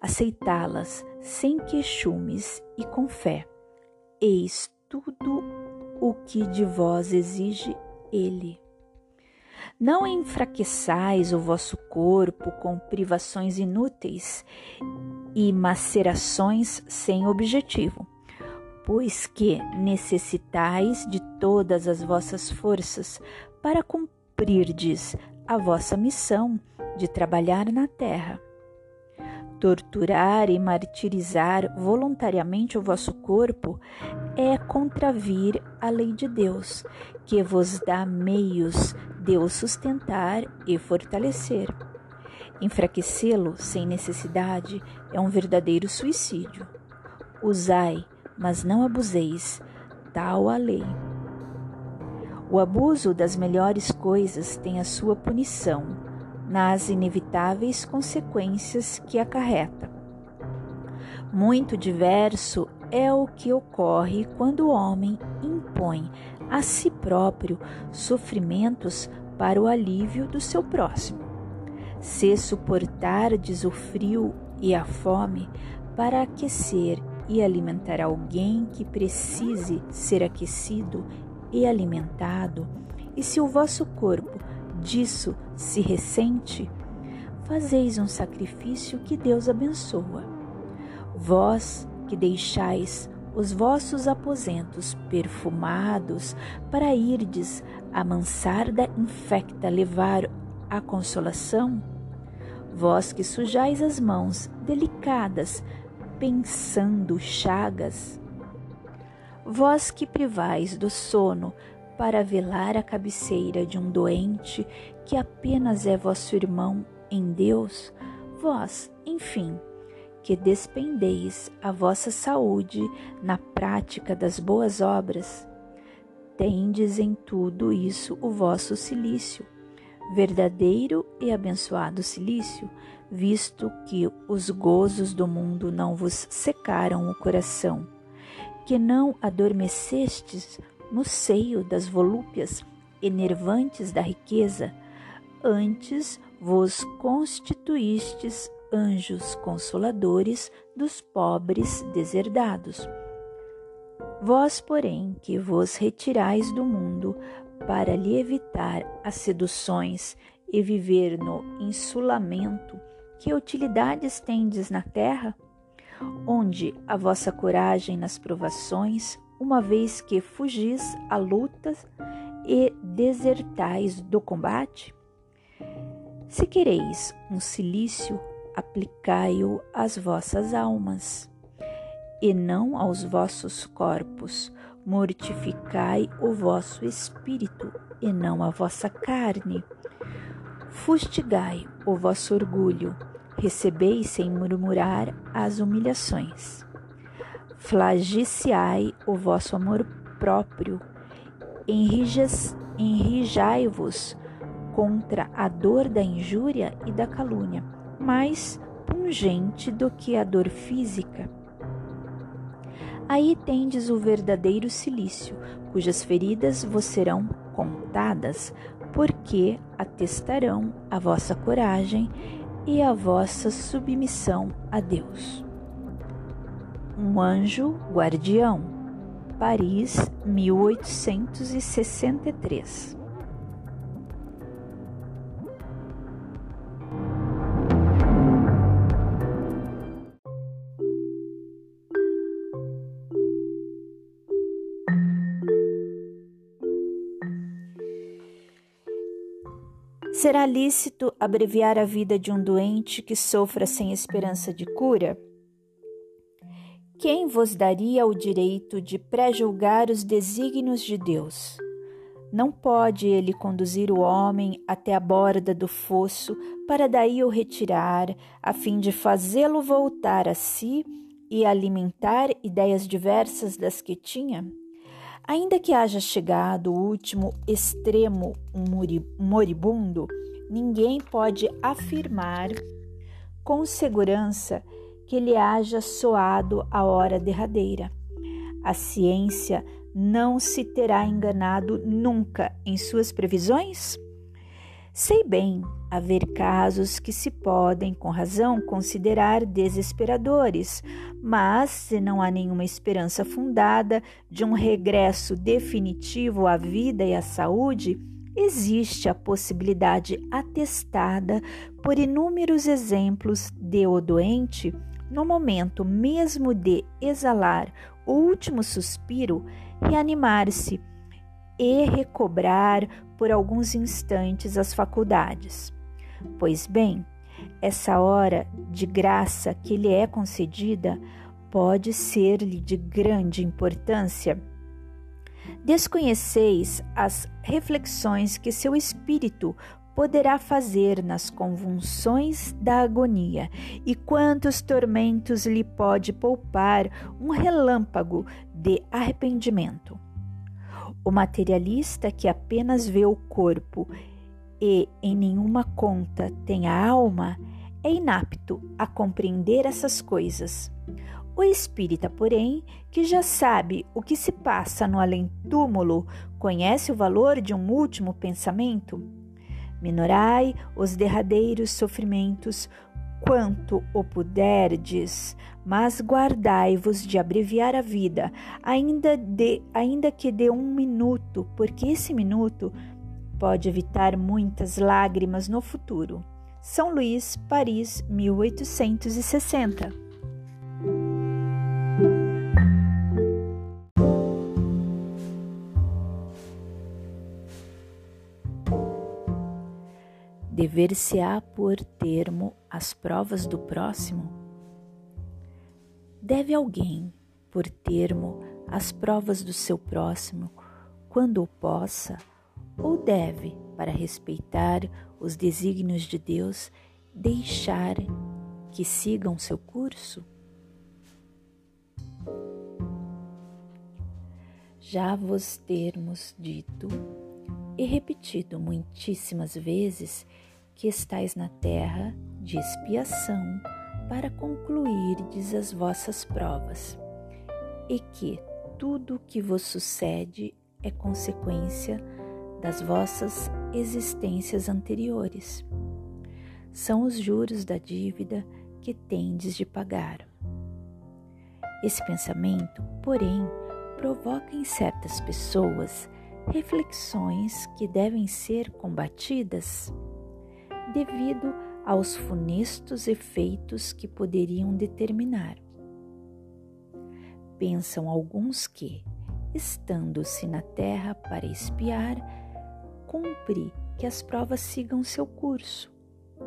aceitá-las 0.00 1.04
sem 1.20 1.58
queixumes 1.58 2.62
e 2.76 2.84
com 2.84 3.08
fé. 3.08 3.46
Eis 4.20 4.70
tudo 4.88 5.42
o 6.00 6.14
que 6.26 6.46
de 6.46 6.64
vós 6.64 7.12
exige 7.12 7.76
Ele. 8.12 8.58
Não 9.80 10.04
enfraqueçais 10.04 11.32
o 11.32 11.38
vosso 11.38 11.76
corpo 11.76 12.50
com 12.60 12.76
privações 12.76 13.58
inúteis 13.58 14.44
e 15.36 15.52
macerações 15.52 16.82
sem 16.88 17.28
objetivo, 17.28 18.04
pois 18.84 19.28
que 19.28 19.62
necessitais 19.76 21.06
de 21.08 21.20
todas 21.38 21.86
as 21.86 22.02
vossas 22.02 22.50
forças 22.50 23.20
para 23.62 23.80
cumprirdes 23.80 25.14
a 25.46 25.56
vossa 25.56 25.96
missão 25.96 26.58
de 26.96 27.06
trabalhar 27.06 27.70
na 27.70 27.86
terra. 27.86 28.47
Torturar 29.60 30.48
e 30.48 30.58
martirizar 30.58 31.74
voluntariamente 31.76 32.78
o 32.78 32.82
vosso 32.82 33.12
corpo 33.12 33.80
é 34.36 34.56
contravir 34.56 35.60
a 35.80 35.90
lei 35.90 36.12
de 36.12 36.28
Deus, 36.28 36.84
que 37.24 37.42
vos 37.42 37.80
dá 37.80 38.06
meios 38.06 38.94
de 39.20 39.36
o 39.36 39.48
sustentar 39.48 40.44
e 40.64 40.78
fortalecer. 40.78 41.68
Enfraquecê-lo 42.60 43.54
sem 43.56 43.84
necessidade 43.84 44.80
é 45.12 45.20
um 45.20 45.28
verdadeiro 45.28 45.88
suicídio. 45.88 46.64
Usai, 47.42 48.04
mas 48.36 48.62
não 48.62 48.84
abuseis, 48.84 49.60
tal 50.12 50.48
a 50.48 50.56
lei. 50.56 50.84
O 52.48 52.60
abuso 52.60 53.12
das 53.12 53.36
melhores 53.36 53.90
coisas 53.90 54.56
tem 54.56 54.78
a 54.78 54.84
sua 54.84 55.16
punição 55.16 56.07
nas 56.48 56.88
inevitáveis 56.88 57.84
consequências 57.84 59.00
que 59.06 59.18
acarreta. 59.18 59.90
Muito 61.32 61.76
diverso 61.76 62.68
é 62.90 63.12
o 63.12 63.26
que 63.26 63.52
ocorre 63.52 64.26
quando 64.36 64.60
o 64.60 64.70
homem 64.70 65.18
impõe 65.42 66.10
a 66.50 66.62
si 66.62 66.90
próprio 66.90 67.58
sofrimentos 67.92 69.10
para 69.36 69.60
o 69.60 69.66
alívio 69.66 70.26
do 70.26 70.40
seu 70.40 70.62
próximo. 70.62 71.20
Se 72.00 72.34
suportardes 72.36 73.64
o 73.64 73.70
frio 73.70 74.34
e 74.60 74.74
a 74.74 74.84
fome 74.84 75.48
para 75.94 76.22
aquecer 76.22 76.98
e 77.28 77.42
alimentar 77.42 78.00
alguém 78.00 78.66
que 78.72 78.84
precise 78.84 79.82
ser 79.90 80.22
aquecido 80.22 81.04
e 81.52 81.66
alimentado, 81.66 82.66
e 83.16 83.22
se 83.22 83.40
o 83.40 83.46
vosso 83.46 83.84
corpo 83.84 84.38
disso 84.88 85.36
se 85.54 85.82
ressente, 85.82 86.70
fazeis 87.44 87.98
um 87.98 88.06
sacrifício 88.06 88.98
que 89.00 89.18
Deus 89.18 89.46
abençoa. 89.46 90.24
Vós 91.14 91.86
que 92.06 92.16
deixais 92.16 93.10
os 93.34 93.52
vossos 93.52 94.08
aposentos 94.08 94.94
perfumados 95.10 96.34
para 96.70 96.94
irdes 96.94 97.62
a 97.92 98.02
mansarda 98.02 98.88
infecta 98.96 99.68
levar 99.68 100.22
a 100.70 100.80
consolação, 100.80 101.82
vós 102.74 103.12
que 103.12 103.22
sujais 103.22 103.82
as 103.82 104.00
mãos 104.00 104.50
delicadas 104.64 105.62
pensando 106.18 107.20
chagas, 107.20 108.18
Vós 109.50 109.90
que 109.90 110.06
privais 110.06 110.76
do 110.76 110.90
sono 110.90 111.54
para 111.98 112.22
velar 112.22 112.76
a 112.76 112.82
cabeceira 112.82 113.66
de 113.66 113.76
um 113.76 113.90
doente 113.90 114.64
que 115.04 115.16
apenas 115.16 115.84
é 115.84 115.96
vosso 115.96 116.36
irmão 116.36 116.86
em 117.10 117.32
Deus, 117.32 117.92
vós, 118.40 118.90
enfim, 119.04 119.58
que 120.22 120.36
despendeis 120.36 121.50
a 121.60 121.72
vossa 121.72 122.10
saúde 122.12 122.80
na 123.20 123.36
prática 123.36 124.14
das 124.14 124.38
boas 124.38 124.80
obras, 124.80 125.46
tendes 126.36 127.00
em 127.00 127.14
tudo 127.14 127.72
isso 127.72 128.16
o 128.22 128.30
vosso 128.30 128.76
silício, 128.76 129.44
verdadeiro 130.14 131.04
e 131.20 131.32
abençoado 131.32 132.02
silício, 132.02 132.70
visto 133.10 133.70
que 133.86 134.08
os 134.28 134.48
gozos 134.50 135.12
do 135.12 135.26
mundo 135.26 135.72
não 135.72 135.96
vos 135.96 136.28
secaram 136.30 137.10
o 137.10 137.14
coração 137.14 137.98
que 138.68 138.78
não 138.78 139.16
adormecestes 139.22 140.60
no 140.90 141.04
seio 141.04 141.64
das 141.64 141.86
volúpias 141.86 142.64
enervantes 143.02 143.92
da 143.92 144.00
riqueza, 144.00 144.72
antes 145.42 146.20
vos 146.40 146.84
constituístes 146.98 148.50
anjos 148.72 149.34
consoladores 149.36 150.50
dos 150.76 151.00
pobres 151.00 151.82
deserdados. 151.94 152.88
Vós, 154.22 154.60
porém, 154.60 155.16
que 155.22 155.38
vos 155.38 155.76
retirais 155.76 156.52
do 156.52 156.64
mundo 156.64 157.16
para 157.66 157.96
lhe 157.96 158.18
evitar 158.18 158.82
as 159.04 159.14
seduções 159.14 160.16
e 160.52 160.62
viver 160.62 161.18
no 161.18 161.44
insulamento, 161.60 162.78
que 163.18 163.32
utilidades 163.32 164.20
tendes 164.20 164.70
na 164.70 164.82
terra? 164.82 165.34
onde 166.26 166.74
a 166.86 166.96
vossa 166.96 167.32
coragem 167.32 167.96
nas 167.96 168.18
provações, 168.18 169.18
uma 169.40 169.60
vez 169.60 170.00
que 170.00 170.20
fugis 170.20 170.82
a 171.08 171.16
lutas 171.16 171.86
e 172.46 172.72
desertais 172.82 174.00
do 174.00 174.20
combate? 174.20 174.94
Se 176.28 176.46
quereis 176.46 177.14
um 177.30 177.40
cilício, 177.40 178.20
aplicai-o 178.54 179.60
às 179.72 179.96
vossas 179.96 180.52
almas, 180.52 181.30
e 182.20 182.34
não 182.34 182.76
aos 182.76 183.02
vossos 183.02 183.64
corpos. 183.66 184.52
Mortificai 184.84 186.08
o 186.20 186.32
vosso 186.32 186.84
espírito, 186.84 187.72
e 188.00 188.12
não 188.12 188.42
a 188.42 188.50
vossa 188.50 188.88
carne. 188.88 189.62
Fustigai 190.70 191.66
o 191.84 191.96
vosso 191.96 192.34
orgulho, 192.34 192.96
recebei 193.36 194.02
sem 194.02 194.30
murmurar 194.30 195.14
as 195.34 195.60
humilhações. 195.60 196.64
Flagiciai 197.56 198.94
o 199.08 199.16
vosso 199.16 199.56
amor 199.56 199.84
próprio, 200.20 200.80
enrijai-vos 202.78 204.16
contra 204.74 205.30
a 205.34 205.48
dor 205.48 205.88
da 205.88 206.02
injúria 206.02 206.74
e 206.84 206.92
da 206.92 207.06
calúnia, 207.06 207.64
mais 207.98 208.60
pungente 208.86 209.72
do 209.72 209.90
que 209.90 210.14
a 210.14 210.22
dor 210.24 210.50
física. 210.50 211.30
Aí 213.08 213.34
tendes 213.46 213.88
o 213.88 213.96
verdadeiro 213.96 214.68
cilício, 214.68 215.34
cujas 215.72 216.04
feridas 216.04 216.62
vos 216.62 216.84
serão 216.84 217.26
contadas, 217.54 218.52
porque 218.92 219.58
atestarão 219.78 220.74
a 220.90 220.98
vossa 220.98 221.34
coragem 221.34 222.10
e 222.66 222.82
a 222.82 222.92
vossa 222.92 223.50
submissão 223.50 224.50
a 224.70 224.80
Deus. 224.80 225.42
Um 226.98 227.18
anjo 227.20 227.78
guardião, 227.90 228.77
Paris, 229.38 229.96
1863. 230.26 232.98
Será 250.12 250.44
lícito 250.46 251.14
abreviar 251.20 251.78
a 251.78 251.84
vida 251.84 252.18
de 252.18 252.32
um 252.32 252.42
doente 252.42 253.00
que 253.00 253.14
sofra 253.14 253.66
sem 253.66 253.92
esperança 253.92 254.52
de 254.52 254.66
cura? 254.74 255.16
Quem 256.98 257.28
vos 257.28 257.54
daria 257.54 258.04
o 258.04 258.12
direito 258.12 258.80
de 258.80 258.98
pré-julgar 258.98 259.88
os 259.88 260.02
desígnios 260.02 260.80
de 260.80 260.98
Deus? 260.98 261.56
Não 262.32 262.50
pode 262.50 263.06
ele 263.06 263.32
conduzir 263.32 263.92
o 263.92 264.00
homem 264.00 264.60
até 264.66 264.96
a 264.96 264.98
borda 265.00 265.54
do 265.54 265.68
fosso 265.68 266.36
para 266.66 266.88
daí 266.88 267.22
o 267.22 267.28
retirar, 267.28 268.08
a 268.42 268.52
fim 268.52 268.80
de 268.80 268.90
fazê-lo 268.90 269.62
voltar 269.62 270.26
a 270.26 270.34
si 270.34 270.84
e 271.30 271.46
alimentar 271.46 272.30
ideias 272.42 272.84
diversas 272.84 273.56
das 273.56 273.80
que 273.80 273.94
tinha? 273.94 274.44
Ainda 275.22 275.60
que 275.60 275.72
haja 275.72 276.00
chegado 276.00 276.72
o 276.72 276.80
último 276.80 277.32
extremo 277.46 278.34
moribundo, 279.16 280.08
ninguém 280.50 281.00
pode 281.00 281.48
afirmar 281.62 282.48
com 283.44 283.64
segurança 283.64 284.64
que 285.08 285.16
ele 285.16 285.36
haja 285.36 285.80
soado 285.80 286.64
a 286.70 286.84
hora 286.84 287.18
derradeira. 287.18 287.90
A 288.62 288.74
ciência 288.74 289.64
não 289.94 290.38
se 290.38 290.62
terá 290.62 291.04
enganado 291.04 291.82
nunca 291.84 292.54
em 292.64 292.76
suas 292.76 293.10
previsões? 293.10 293.98
Sei 294.92 295.24
bem 295.24 295.62
haver 295.90 296.26
casos 296.34 296.98
que 296.98 297.12
se 297.12 297.30
podem, 297.30 297.94
com 297.94 298.10
razão, 298.10 298.60
considerar 298.60 299.46
desesperadores, 299.46 300.82
mas 301.22 301.70
se 301.70 302.00
não 302.00 302.20
há 302.20 302.30
nenhuma 302.30 302.64
esperança 302.64 303.24
fundada 303.24 304.02
de 304.30 304.44
um 304.44 304.52
regresso 304.52 305.34
definitivo 305.34 306.46
à 306.46 306.58
vida 306.58 307.02
e 307.04 307.14
à 307.14 307.22
saúde, 307.22 307.98
existe 308.36 309.08
a 309.08 309.14
possibilidade 309.14 310.18
atestada 310.30 311.40
por 311.82 311.98
inúmeros 311.98 312.66
exemplos 312.66 313.50
de 313.56 313.86
o 313.86 314.00
doente, 314.00 314.74
no 315.10 315.24
momento 315.24 315.84
mesmo 315.84 316.54
de 316.54 316.84
exalar 317.00 317.72
o 318.06 318.12
último 318.12 318.62
suspiro, 318.62 319.44
reanimar-se 319.80 320.80
e 321.58 321.84
recobrar 321.84 322.88
por 323.16 323.30
alguns 323.30 323.74
instantes 323.74 324.56
as 324.56 324.72
faculdades. 324.72 325.72
Pois 326.38 326.66
bem, 326.66 327.04
essa 327.60 328.00
hora 328.00 328.46
de 328.70 328.86
graça 328.86 329.54
que 329.54 329.76
lhe 329.76 329.92
é 329.92 330.06
concedida 330.06 330.98
pode 331.50 331.92
ser-lhe 331.92 332.60
de 332.60 332.76
grande 332.76 333.44
importância. 333.44 334.40
Desconheceis 335.64 336.82
as 336.94 337.28
reflexões 337.42 338.36
que 338.36 338.52
seu 338.52 338.76
espírito 338.76 339.56
poderá 339.98 340.38
fazer 340.38 341.02
nas 341.02 341.28
convulsões 341.28 342.52
da 342.60 342.82
agonia 342.82 343.50
e 343.84 343.96
quantos 343.96 344.62
tormentos 344.62 345.44
lhe 345.44 345.64
pode 345.64 346.12
poupar 346.12 346.88
um 347.20 347.30
relâmpago 347.30 348.24
de 348.54 348.80
arrependimento. 348.92 349.98
O 351.04 351.10
materialista 351.10 352.12
que 352.12 352.28
apenas 352.28 352.88
vê 352.88 353.04
o 353.04 353.16
corpo 353.16 353.88
e 354.60 354.88
em 355.02 355.16
nenhuma 355.16 355.64
conta 355.64 356.30
tem 356.46 356.68
a 356.68 356.88
alma 356.88 357.36
é 357.82 357.90
inapto 357.92 358.62
a 358.78 358.86
compreender 358.86 359.66
essas 359.66 360.00
coisas. 360.00 360.70
O 361.34 361.42
espírita, 361.42 362.08
porém, 362.08 362.62
que 362.88 363.02
já 363.02 363.20
sabe 363.20 363.84
o 363.92 364.00
que 364.00 364.14
se 364.14 364.30
passa 364.30 364.86
no 364.86 365.00
além-túmulo, 365.00 366.06
conhece 366.38 366.92
o 366.92 366.96
valor 366.96 367.40
de 367.40 367.52
um 367.52 367.68
último 367.68 368.14
pensamento? 368.14 369.17
Minorai 369.80 370.54
os 370.74 370.96
derradeiros 370.96 371.70
sofrimentos 371.70 372.68
quanto 373.20 373.82
o 373.92 374.04
puderdes, 374.04 375.36
mas 375.64 376.00
guardai-vos 376.00 377.06
de 377.06 377.18
abreviar 377.18 377.74
a 377.74 377.82
vida, 377.82 378.32
ainda, 378.62 379.16
de, 379.16 379.62
ainda 379.74 380.10
que 380.10 380.30
de 380.30 380.50
um 380.50 380.74
minuto, 380.74 381.46
porque 381.56 381.88
esse 381.88 382.14
minuto 382.14 382.72
pode 383.38 383.68
evitar 383.68 384.16
muitas 384.16 384.78
lágrimas 384.78 385.48
no 385.48 385.60
futuro. 385.60 386.24
São 386.60 386.92
Luís, 386.92 387.36
Paris, 387.48 388.04
1860. 388.08 390.07
Dever-se-á 400.78 401.40
por 401.40 401.74
termo 401.74 402.54
as 402.70 402.94
provas 402.94 403.48
do 403.48 403.58
próximo? 403.58 404.30
Deve 406.22 406.54
alguém 406.54 407.12
por 407.50 407.68
termo 407.68 408.38
as 408.68 408.92
provas 408.92 409.42
do 409.42 409.52
seu 409.52 409.76
próximo 409.76 410.52
quando 411.08 411.42
o 411.42 411.48
possa, 411.48 412.16
ou 412.76 412.96
deve, 412.96 413.56
para 413.76 413.90
respeitar 413.90 414.82
os 415.18 415.34
desígnios 415.34 416.02
de 416.02 416.16
Deus, 416.16 416.70
deixar 417.12 417.96
que 418.70 418.84
sigam 418.84 419.36
seu 419.36 419.58
curso? 419.58 420.24
Já 424.78 425.16
vos 425.16 425.56
termos 425.56 426.36
dito 426.38 426.86
e 427.76 427.84
repetido 427.84 428.60
muitíssimas 428.60 429.56
vezes 429.56 430.24
que 430.78 430.86
estais 430.86 431.34
na 431.34 431.48
terra 431.48 432.14
de 432.40 432.56
expiação 432.56 433.60
para 434.08 434.30
concluirdes 434.30 435.52
as 435.52 435.72
vossas 435.72 436.24
provas, 436.24 436.96
e 437.88 437.98
que 437.98 438.38
tudo 438.78 439.16
o 439.16 439.18
que 439.18 439.42
vos 439.42 439.62
sucede 439.62 440.54
é 440.80 440.92
consequência 440.92 442.00
das 442.62 442.80
vossas 442.80 443.50
existências 443.74 444.68
anteriores. 444.68 445.66
São 446.72 447.02
os 447.02 447.18
juros 447.18 447.64
da 447.64 447.76
dívida 447.76 448.46
que 448.80 448.94
tendes 448.94 449.56
de 449.56 449.66
pagar. 449.66 450.28
Esse 451.82 452.04
pensamento, 452.06 452.84
porém, 453.02 453.44
provoca 453.96 454.54
em 454.54 454.64
certas 454.64 455.20
pessoas 455.22 456.08
reflexões 456.52 457.66
que 457.76 457.88
devem 457.88 458.28
ser 458.28 458.70
combatidas 458.70 459.92
devido 461.04 461.54
aos 461.84 462.16
funestos 462.16 463.06
efeitos 463.06 463.92
que 463.92 464.08
poderiam 464.08 464.74
determinar. 464.74 465.56
Pensam 467.58 468.08
alguns 468.08 468.66
que, 468.66 469.04
estando-se 469.54 470.46
na 470.46 470.60
terra 470.60 471.14
para 471.14 471.46
espiar, 471.46 472.16
cumpre 473.06 473.72
que 473.96 474.06
as 474.06 474.22
provas 474.22 474.60
sigam 474.60 475.02
seu 475.02 475.26
curso. 475.26 475.92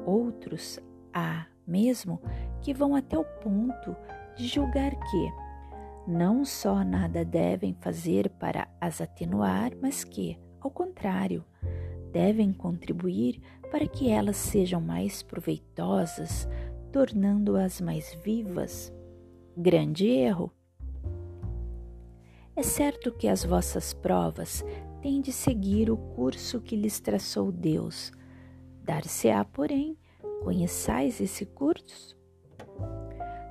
Outros 0.05 0.79
há 1.13 1.47
mesmo 1.65 2.21
que 2.61 2.73
vão 2.73 2.95
até 2.95 3.17
o 3.17 3.23
ponto 3.23 3.95
de 4.35 4.47
julgar 4.47 4.91
que 4.91 5.33
não 6.07 6.43
só 6.43 6.83
nada 6.83 7.23
devem 7.23 7.73
fazer 7.73 8.29
para 8.31 8.67
as 8.79 9.01
atenuar, 9.01 9.71
mas 9.81 10.03
que, 10.03 10.37
ao 10.59 10.69
contrário, 10.71 11.45
devem 12.11 12.51
contribuir 12.51 13.41
para 13.71 13.87
que 13.87 14.09
elas 14.09 14.37
sejam 14.37 14.81
mais 14.81 15.23
proveitosas, 15.23 16.47
tornando-as 16.91 17.79
mais 17.79 18.13
vivas. 18.23 18.93
Grande 19.55 20.07
erro! 20.07 20.51
É 22.55 22.63
certo 22.63 23.11
que 23.13 23.27
as 23.27 23.45
vossas 23.45 23.93
provas 23.93 24.63
têm 25.01 25.21
de 25.21 25.31
seguir 25.31 25.89
o 25.89 25.97
curso 25.97 26.59
que 26.59 26.75
lhes 26.75 26.99
traçou 26.99 27.51
Deus. 27.51 28.11
Dar-se-á, 28.83 29.43
porém, 29.45 29.97
conheçais 30.43 31.21
esse 31.21 31.45
curso? 31.45 32.17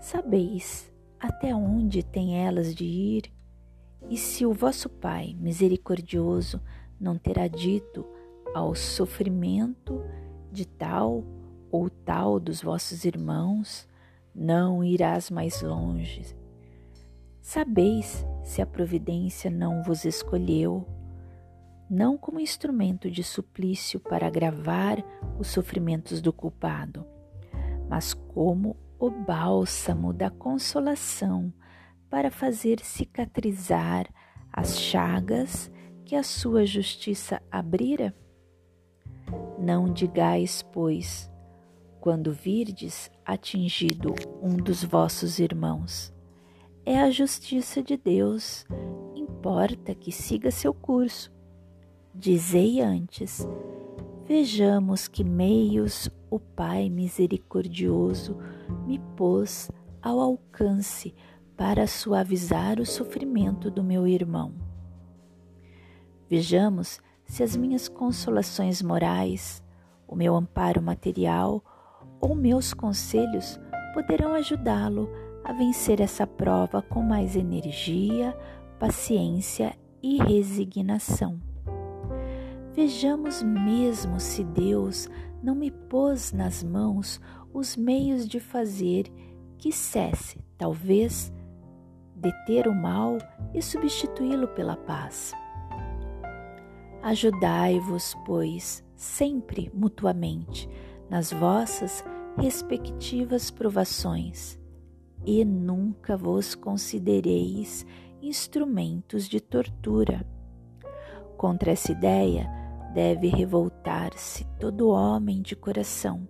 Sabeis 0.00 0.92
até 1.18 1.54
onde 1.54 2.02
têm 2.02 2.44
elas 2.44 2.74
de 2.74 2.84
ir? 2.84 3.32
E 4.08 4.16
se 4.16 4.44
o 4.44 4.52
vosso 4.52 4.88
Pai 4.88 5.34
misericordioso 5.38 6.60
não 7.00 7.16
terá 7.16 7.48
dito 7.48 8.06
ao 8.54 8.74
sofrimento 8.74 10.02
de 10.50 10.66
tal 10.66 11.24
ou 11.70 11.88
tal 11.88 12.40
dos 12.40 12.62
vossos 12.62 13.04
irmãos, 13.04 13.88
não 14.34 14.82
irás 14.82 15.30
mais 15.30 15.62
longe. 15.62 16.36
Sabeis 17.40 18.24
se 18.44 18.60
a 18.60 18.66
providência 18.66 19.50
não 19.50 19.82
vos 19.82 20.04
escolheu, 20.04 20.86
não 21.88 22.16
como 22.16 22.38
instrumento 22.38 23.10
de 23.10 23.24
suplício 23.24 23.98
para 23.98 24.26
agravar 24.26 25.04
os 25.38 25.48
sofrimentos 25.48 26.20
do 26.20 26.32
culpado, 26.32 27.04
mas 27.88 28.14
como 28.14 28.76
o 28.98 29.10
bálsamo 29.10 30.12
da 30.12 30.30
consolação 30.30 31.52
para 32.08 32.30
fazer 32.30 32.80
cicatrizar 32.80 34.06
as 34.52 34.78
chagas 34.78 35.70
que 36.04 36.14
a 36.14 36.22
sua 36.22 36.66
justiça 36.66 37.40
abrira? 37.50 38.14
Não 39.58 39.92
digais, 39.92 40.62
pois, 40.72 41.30
quando 42.00 42.32
virdes 42.32 43.10
atingido 43.24 44.14
um 44.42 44.56
dos 44.56 44.82
vossos 44.82 45.38
irmãos. 45.38 46.12
É 46.84 46.98
a 47.00 47.10
justiça 47.10 47.82
de 47.82 47.96
Deus, 47.96 48.66
importa 49.14 49.94
que 49.94 50.10
siga 50.10 50.50
seu 50.50 50.72
curso. 50.72 51.30
Dizei 52.14 52.80
antes: 52.80 53.46
vejamos 54.26 55.06
que 55.06 55.22
meios 55.22 56.08
o 56.30 56.38
Pai 56.40 56.88
misericordioso 56.88 58.36
me 58.86 58.98
pôs 59.16 59.70
ao 60.02 60.18
alcance 60.18 61.14
para 61.56 61.86
suavizar 61.86 62.80
o 62.80 62.86
sofrimento 62.86 63.70
do 63.70 63.84
meu 63.84 64.06
irmão. 64.06 64.54
Vejamos 66.28 67.00
se 67.30 67.44
as 67.44 67.56
minhas 67.56 67.88
consolações 67.88 68.82
morais, 68.82 69.62
o 70.04 70.16
meu 70.16 70.34
amparo 70.34 70.82
material 70.82 71.62
ou 72.20 72.34
meus 72.34 72.74
conselhos 72.74 73.58
poderão 73.94 74.34
ajudá-lo 74.34 75.08
a 75.44 75.52
vencer 75.52 76.00
essa 76.00 76.26
prova 76.26 76.82
com 76.82 77.00
mais 77.00 77.36
energia, 77.36 78.36
paciência 78.80 79.78
e 80.02 80.20
resignação. 80.20 81.40
Vejamos 82.74 83.44
mesmo 83.44 84.18
se 84.18 84.42
Deus 84.42 85.08
não 85.40 85.54
me 85.54 85.70
pôs 85.70 86.32
nas 86.32 86.64
mãos 86.64 87.20
os 87.54 87.76
meios 87.76 88.26
de 88.26 88.40
fazer 88.40 89.04
que 89.56 89.70
cesse, 89.70 90.44
talvez, 90.58 91.32
deter 92.16 92.66
o 92.66 92.74
mal 92.74 93.18
e 93.54 93.62
substituí-lo 93.62 94.48
pela 94.48 94.76
paz. 94.76 95.32
Ajudai-vos, 97.02 98.14
pois, 98.26 98.84
sempre 98.94 99.70
mutuamente 99.74 100.68
nas 101.08 101.32
vossas 101.32 102.04
respectivas 102.36 103.50
provações, 103.50 104.58
e 105.24 105.44
nunca 105.44 106.16
vos 106.16 106.54
considereis 106.54 107.86
instrumentos 108.20 109.28
de 109.28 109.40
tortura. 109.40 110.26
Contra 111.36 111.72
essa 111.72 111.90
ideia 111.90 112.48
deve 112.92 113.28
revoltar-se 113.28 114.44
todo 114.58 114.90
homem 114.90 115.40
de 115.40 115.56
coração, 115.56 116.28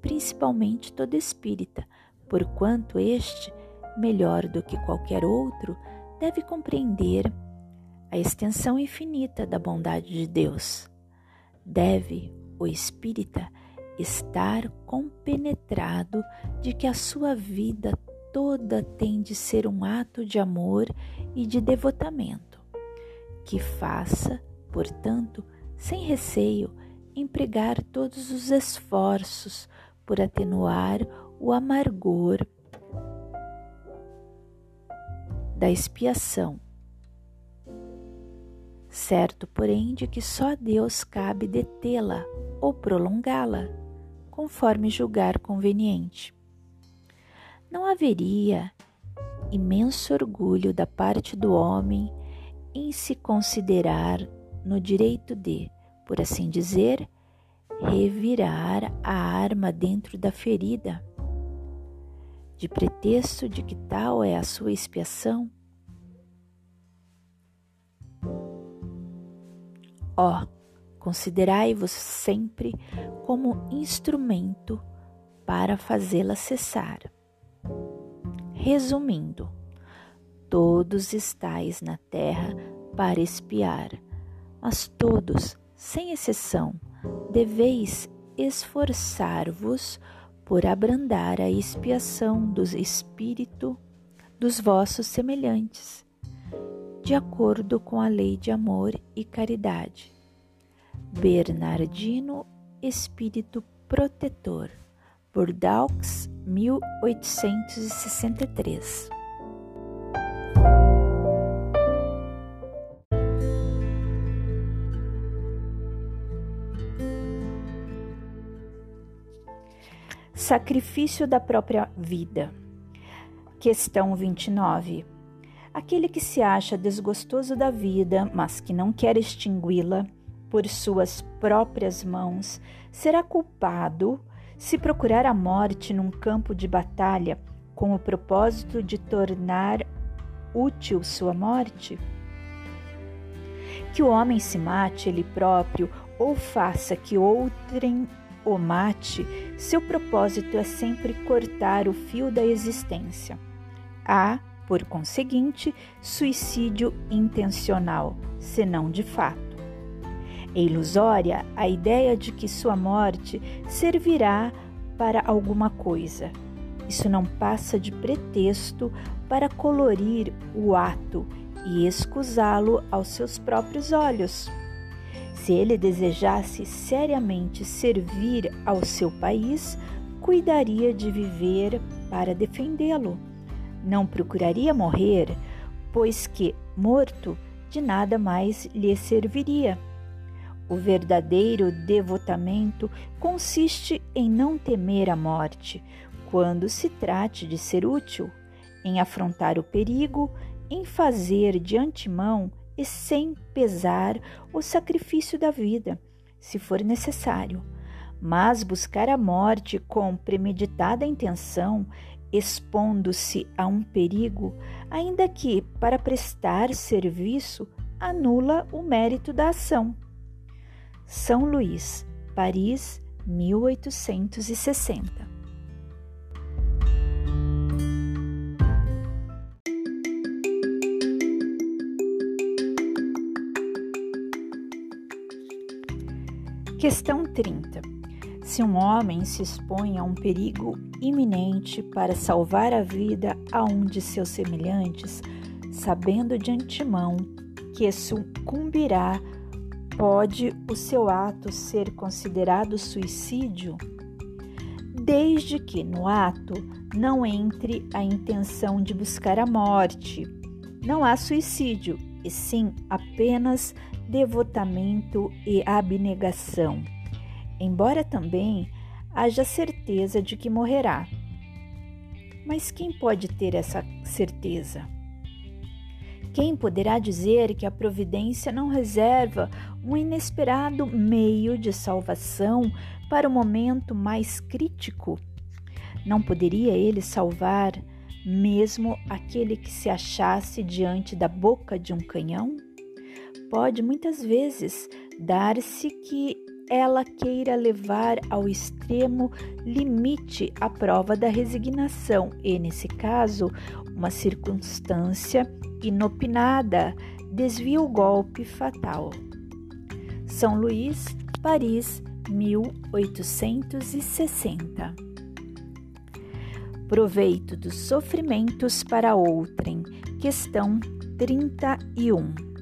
principalmente 0.00 0.92
todo 0.92 1.14
espírita, 1.14 1.84
porquanto 2.28 2.98
este 2.98 3.52
melhor 3.98 4.46
do 4.46 4.62
que 4.62 4.76
qualquer 4.84 5.24
outro, 5.24 5.76
deve 6.20 6.42
compreender 6.42 7.32
a 8.10 8.18
extensão 8.18 8.78
infinita 8.78 9.46
da 9.46 9.58
bondade 9.58 10.12
de 10.12 10.26
Deus. 10.26 10.90
Deve 11.64 12.32
o 12.58 12.66
espírita 12.66 13.50
estar 13.98 14.68
compenetrado 14.84 16.22
de 16.60 16.72
que 16.72 16.86
a 16.86 16.94
sua 16.94 17.34
vida 17.34 17.96
toda 18.32 18.82
tem 18.82 19.22
de 19.22 19.34
ser 19.34 19.66
um 19.66 19.84
ato 19.84 20.24
de 20.24 20.38
amor 20.38 20.86
e 21.34 21.46
de 21.46 21.60
devotamento, 21.60 22.60
que 23.44 23.58
faça, 23.58 24.42
portanto, 24.70 25.42
sem 25.76 26.04
receio, 26.04 26.70
empregar 27.14 27.82
todos 27.82 28.30
os 28.30 28.50
esforços 28.50 29.68
por 30.04 30.20
atenuar 30.20 31.00
o 31.40 31.52
amargor 31.52 32.46
da 35.56 35.70
expiação. 35.70 36.60
Certo, 38.96 39.46
porém, 39.46 39.94
de 39.94 40.06
que 40.06 40.22
só 40.22 40.52
a 40.52 40.54
Deus 40.54 41.04
cabe 41.04 41.46
detê-la 41.46 42.24
ou 42.62 42.72
prolongá-la, 42.72 43.68
conforme 44.30 44.88
julgar 44.88 45.38
conveniente. 45.38 46.34
Não 47.70 47.84
haveria 47.84 48.72
imenso 49.52 50.14
orgulho 50.14 50.72
da 50.72 50.86
parte 50.86 51.36
do 51.36 51.52
homem 51.52 52.10
em 52.74 52.90
se 52.90 53.14
considerar 53.14 54.18
no 54.64 54.80
direito 54.80 55.36
de, 55.36 55.70
por 56.06 56.18
assim 56.18 56.48
dizer, 56.48 57.06
revirar 57.78 58.90
a 59.04 59.12
arma 59.12 59.70
dentro 59.70 60.16
da 60.16 60.32
ferida 60.32 61.04
de 62.56 62.66
pretexto 62.66 63.46
de 63.46 63.62
que 63.62 63.74
tal 63.74 64.24
é 64.24 64.36
a 64.36 64.42
sua 64.42 64.72
expiação? 64.72 65.50
Ó, 70.16 70.42
oh, 70.42 70.46
considerai-vos 70.98 71.90
sempre 71.90 72.72
como 73.26 73.68
instrumento 73.70 74.82
para 75.44 75.76
fazê-la 75.76 76.34
cessar. 76.34 77.00
Resumindo, 78.52 79.50
todos 80.48 81.12
estáis 81.12 81.82
na 81.82 81.98
terra 82.10 82.56
para 82.96 83.20
espiar, 83.20 83.90
mas 84.60 84.88
todos, 84.88 85.58
sem 85.74 86.12
exceção, 86.12 86.74
deveis 87.30 88.08
esforçar-vos 88.38 90.00
por 90.46 90.64
abrandar 90.64 91.40
a 91.40 91.50
expiação 91.50 92.46
do 92.52 92.62
espírito 92.62 93.76
dos 94.38 94.60
vossos 94.60 95.06
semelhantes, 95.06 96.05
de 97.06 97.14
acordo 97.14 97.78
com 97.78 98.00
a 98.00 98.08
lei 98.08 98.36
de 98.36 98.50
amor 98.50 98.98
e 99.14 99.24
caridade. 99.24 100.12
Bernardino 101.16 102.44
Espírito 102.82 103.62
Protetor, 103.86 104.68
Bordeaux, 105.32 106.28
1863 106.44 109.08
Sacrifício 120.34 121.28
da 121.28 121.38
própria 121.38 121.88
vida. 121.96 122.52
Questão 123.60 124.16
29. 124.16 125.14
Aquele 125.76 126.08
que 126.08 126.22
se 126.22 126.40
acha 126.40 126.74
desgostoso 126.78 127.54
da 127.54 127.70
vida, 127.70 128.30
mas 128.32 128.60
que 128.60 128.72
não 128.72 128.90
quer 128.90 129.18
extingui-la 129.18 130.06
por 130.48 130.66
suas 130.66 131.20
próprias 131.38 132.02
mãos, 132.02 132.62
será 132.90 133.22
culpado 133.22 134.18
se 134.56 134.78
procurar 134.78 135.26
a 135.26 135.34
morte 135.34 135.92
num 135.92 136.10
campo 136.10 136.54
de 136.54 136.66
batalha 136.66 137.38
com 137.74 137.94
o 137.94 137.98
propósito 137.98 138.82
de 138.82 138.96
tornar 138.96 139.80
útil 140.54 141.04
sua 141.04 141.34
morte? 141.34 141.98
Que 143.92 144.02
o 144.02 144.08
homem 144.08 144.38
se 144.38 144.56
mate 144.56 145.10
ele 145.10 145.24
próprio 145.24 145.90
ou 146.18 146.34
faça 146.34 146.96
que 146.96 147.18
outrem 147.18 148.08
o 148.46 148.56
mate, 148.56 149.26
seu 149.58 149.82
propósito 149.82 150.56
é 150.56 150.64
sempre 150.64 151.12
cortar 151.24 151.86
o 151.86 151.92
fio 151.92 152.30
da 152.32 152.42
existência. 152.42 153.38
Há, 154.02 154.38
por 154.66 154.84
conseguinte, 154.84 155.74
suicídio 156.00 156.92
intencional, 157.10 158.16
senão 158.38 158.90
de 158.90 159.02
fato. 159.02 159.56
É 160.54 160.60
ilusória 160.60 161.44
a 161.54 161.68
ideia 161.68 162.16
de 162.16 162.32
que 162.32 162.48
sua 162.48 162.74
morte 162.74 163.40
servirá 163.68 164.52
para 164.96 165.22
alguma 165.26 165.70
coisa. 165.70 166.30
Isso 166.88 167.08
não 167.08 167.24
passa 167.24 167.78
de 167.78 167.92
pretexto 167.92 168.92
para 169.28 169.48
colorir 169.48 170.32
o 170.54 170.74
ato 170.74 171.26
e 171.66 171.86
escusá-lo 171.86 172.82
aos 172.90 173.08
seus 173.08 173.38
próprios 173.38 173.92
olhos. 173.92 174.50
Se 175.34 175.52
ele 175.52 175.76
desejasse 175.76 176.64
seriamente 176.64 177.64
servir 177.64 178.52
ao 178.64 178.84
seu 178.84 179.10
país, 179.10 179.76
cuidaria 180.20 180.94
de 180.94 181.10
viver 181.10 181.80
para 182.08 182.34
defendê-lo. 182.34 183.18
Não 183.86 184.04
procuraria 184.04 184.74
morrer, 184.74 185.28
pois 185.92 186.26
que, 186.26 186.56
morto, 186.76 187.38
de 187.70 187.80
nada 187.80 188.18
mais 188.18 188.66
lhe 188.74 188.96
serviria. 188.96 189.78
O 190.68 190.74
verdadeiro 190.74 191.70
devotamento 191.70 192.90
consiste 193.20 194.02
em 194.12 194.28
não 194.28 194.58
temer 194.58 195.08
a 195.08 195.14
morte, 195.14 195.80
quando 196.28 196.68
se 196.68 196.88
trate 196.88 197.46
de 197.46 197.56
ser 197.56 197.86
útil, 197.86 198.28
em 198.84 198.98
afrontar 198.98 199.56
o 199.56 199.62
perigo, 199.62 200.32
em 200.68 200.84
fazer 200.84 201.60
de 201.60 201.78
antemão 201.78 202.50
e 202.76 202.84
sem 202.84 203.34
pesar 203.54 204.20
o 204.52 204.60
sacrifício 204.60 205.38
da 205.38 205.52
vida, 205.52 206.00
se 206.40 206.58
for 206.58 206.82
necessário. 206.82 207.62
Mas 208.20 208.64
buscar 208.64 209.08
a 209.08 209.16
morte 209.16 209.78
com 209.78 210.16
premeditada 210.16 211.06
intenção, 211.06 211.86
expondo-se 212.36 213.46
a 213.56 213.66
um 213.66 213.82
perigo, 213.82 214.54
ainda 214.90 215.28
que 215.28 215.62
para 215.80 215.98
prestar 215.98 216.74
serviço, 216.74 217.66
anula 217.98 218.66
o 218.72 218.82
mérito 218.82 219.32
da 219.32 219.48
ação. 219.50 219.94
São 221.06 221.44
Luís, 221.44 222.06
Paris, 222.34 223.02
1860. 223.26 225.26
Questão 236.78 237.24
30. 237.24 237.95
Se 238.46 238.62
um 238.62 238.76
homem 238.76 239.24
se 239.24 239.42
expõe 239.42 239.98
a 239.98 240.04
um 240.04 240.14
perigo 240.14 240.78
iminente 241.02 241.82
para 241.82 242.14
salvar 242.14 242.72
a 242.72 242.80
vida 242.80 243.36
a 243.50 243.64
um 243.64 243.84
de 243.84 244.00
seus 244.00 244.28
semelhantes, 244.28 245.20
sabendo 245.72 246.38
de 246.38 246.52
antemão 246.52 247.16
que 247.76 247.90
sucumbirá, 247.90 249.20
pode 249.98 250.54
o 250.70 250.76
seu 250.76 251.10
ato 251.10 251.50
ser 251.50 251.92
considerado 251.96 252.78
suicídio? 252.78 253.76
Desde 254.94 255.58
que 255.58 255.82
no 255.82 256.06
ato 256.06 256.54
não 256.94 257.26
entre 257.26 257.84
a 257.92 258.02
intenção 258.04 258.80
de 258.80 258.94
buscar 258.94 259.40
a 259.40 259.44
morte. 259.44 260.22
Não 260.86 261.04
há 261.04 261.16
suicídio, 261.16 261.98
e 262.24 262.30
sim 262.30 262.72
apenas 262.88 263.74
devotamento 264.08 265.32
e 265.44 265.64
abnegação, 265.66 266.80
embora 267.58 268.04
também 268.04 268.70
haja 269.14 269.44
certeza 269.44 270.20
de 270.22 270.36
que 270.36 270.50
morrerá. 270.50 271.06
Mas 272.46 272.70
quem 272.70 272.92
pode 272.92 273.28
ter 273.28 273.54
essa 273.54 273.84
certeza? 274.04 274.88
Quem 276.32 276.54
poderá 276.54 276.98
dizer 276.98 277.54
que 277.54 277.64
a 277.64 277.70
providência 277.70 278.52
não 278.52 278.68
reserva 278.68 279.50
um 279.82 279.96
inesperado 279.96 280.86
meio 280.86 281.56
de 281.56 281.72
salvação 281.72 282.70
para 283.08 283.28
o 283.28 283.32
momento 283.32 283.94
mais 283.94 284.38
crítico? 284.38 285.18
Não 286.04 286.20
poderia 286.20 286.74
ele 286.74 287.00
salvar 287.00 287.72
mesmo 288.24 288.96
aquele 289.08 289.56
que 289.56 289.70
se 289.70 289.88
achasse 289.88 290.62
diante 290.62 291.16
da 291.16 291.28
boca 291.28 291.78
de 291.78 291.92
um 291.92 291.98
canhão? 291.98 292.56
pode 293.50 293.82
muitas 293.82 294.22
vezes 294.22 294.88
dar-se 295.18 295.90
que 295.90 296.36
ela 296.68 297.04
queira 297.04 297.54
levar 297.54 298.18
ao 298.30 298.48
extremo 298.48 299.30
limite 299.64 300.52
a 300.60 300.68
prova 300.68 301.16
da 301.16 301.28
resignação 301.28 302.30
e, 302.42 302.58
nesse 302.58 302.88
caso, 302.88 303.48
uma 303.94 304.10
circunstância 304.10 305.48
inopinada 305.82 306.92
desvia 307.32 307.80
o 307.80 307.88
golpe 307.88 308.44
fatal. 308.44 309.10
São 310.26 310.60
Luís, 310.60 311.16
Paris, 311.40 312.02
1860. 312.28 314.94
Proveito 316.88 317.56
dos 317.56 317.74
sofrimentos 317.74 318.84
para 318.84 319.14
outrem. 319.14 319.82
Questão 320.20 320.80
31 321.18 322.56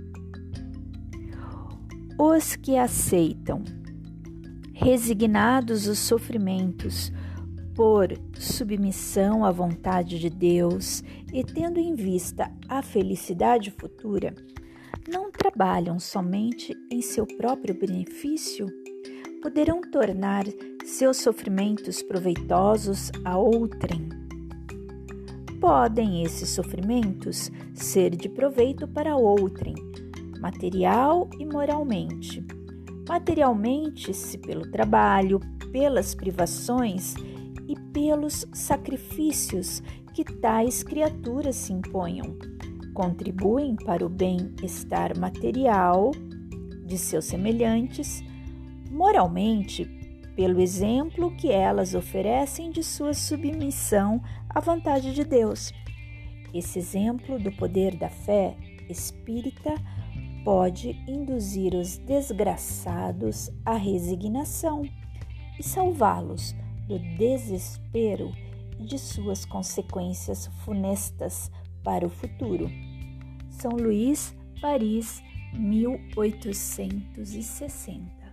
os 2.19 2.55
que 2.55 2.77
aceitam, 2.77 3.64
resignados 4.75 5.87
os 5.87 6.01
sofrimentos, 6.01 7.13
por 7.75 8.09
submissão 8.39 9.45
à 9.45 9.51
vontade 9.51 10.19
de 10.19 10.29
Deus 10.29 11.03
e 11.33 11.43
tendo 11.43 11.79
em 11.79 11.95
vista 11.95 12.51
a 12.69 12.83
felicidade 12.83 13.71
futura, 13.71 14.35
não 15.09 15.31
trabalham 15.31 15.99
somente 15.99 16.75
em 16.91 17.01
seu 17.01 17.27
próprio 17.27 17.75
benefício, 17.75 18.67
poderão 19.43 19.81
tornar 19.81 20.45
seus 20.85 21.19
sofrimentos 21.19 22.03
proveitosos 22.03 23.11
a 23.25 23.37
outrem. 23.37 24.09
Podem 25.61 26.25
esses 26.25 26.51
sofrimentos 26.51 27.51
ser 27.73 28.11
de 28.11 28.29
proveito 28.29 28.87
para 28.87 29.17
outrem, 29.17 29.75
material 30.41 31.29
e 31.39 31.47
moralmente. 31.47 32.45
Materialmente, 33.09 34.14
se 34.14 34.38
pelo 34.38 34.71
trabalho, 34.71 35.38
pelas 35.71 36.14
privações 36.14 37.14
e 37.69 37.79
pelos 37.93 38.47
sacrifícios 38.53 39.83
que 40.14 40.25
tais 40.25 40.83
criaturas 40.83 41.57
se 41.57 41.73
imponham, 41.73 42.37
contribuem 42.95 43.77
para 43.77 44.07
o 44.07 44.09
bem-estar 44.09 45.19
material 45.19 46.12
de 46.87 46.97
seus 46.97 47.25
semelhantes, 47.27 48.23
moralmente, 48.90 49.85
pelo 50.37 50.61
exemplo 50.61 51.35
que 51.37 51.51
elas 51.51 51.95
oferecem 51.95 52.71
de 52.71 52.83
sua 52.83 53.12
submissão 53.12 54.23
à 54.49 54.61
vontade 54.61 55.14
de 55.14 55.25
Deus. 55.25 55.73
Esse 56.53 56.79
exemplo 56.79 57.38
do 57.38 57.53
poder 57.53 57.97
da 57.97 58.09
fé 58.09 58.57
espírita 58.88 59.75
pode 60.44 61.02
induzir 61.09 61.74
os 61.74 61.96
desgraçados 61.96 63.50
à 63.64 63.74
resignação 63.74 64.83
e 65.59 65.62
salvá-los 65.62 66.54
do 66.87 66.98
desespero 67.16 68.30
e 68.78 68.85
de 68.85 68.98
suas 68.98 69.46
consequências 69.46 70.48
funestas 70.64 71.50
para 71.83 72.07
o 72.07 72.11
futuro. 72.11 72.70
São 73.48 73.72
Luís, 73.72 74.37
Paris, 74.61 75.22
1860. 75.54 78.24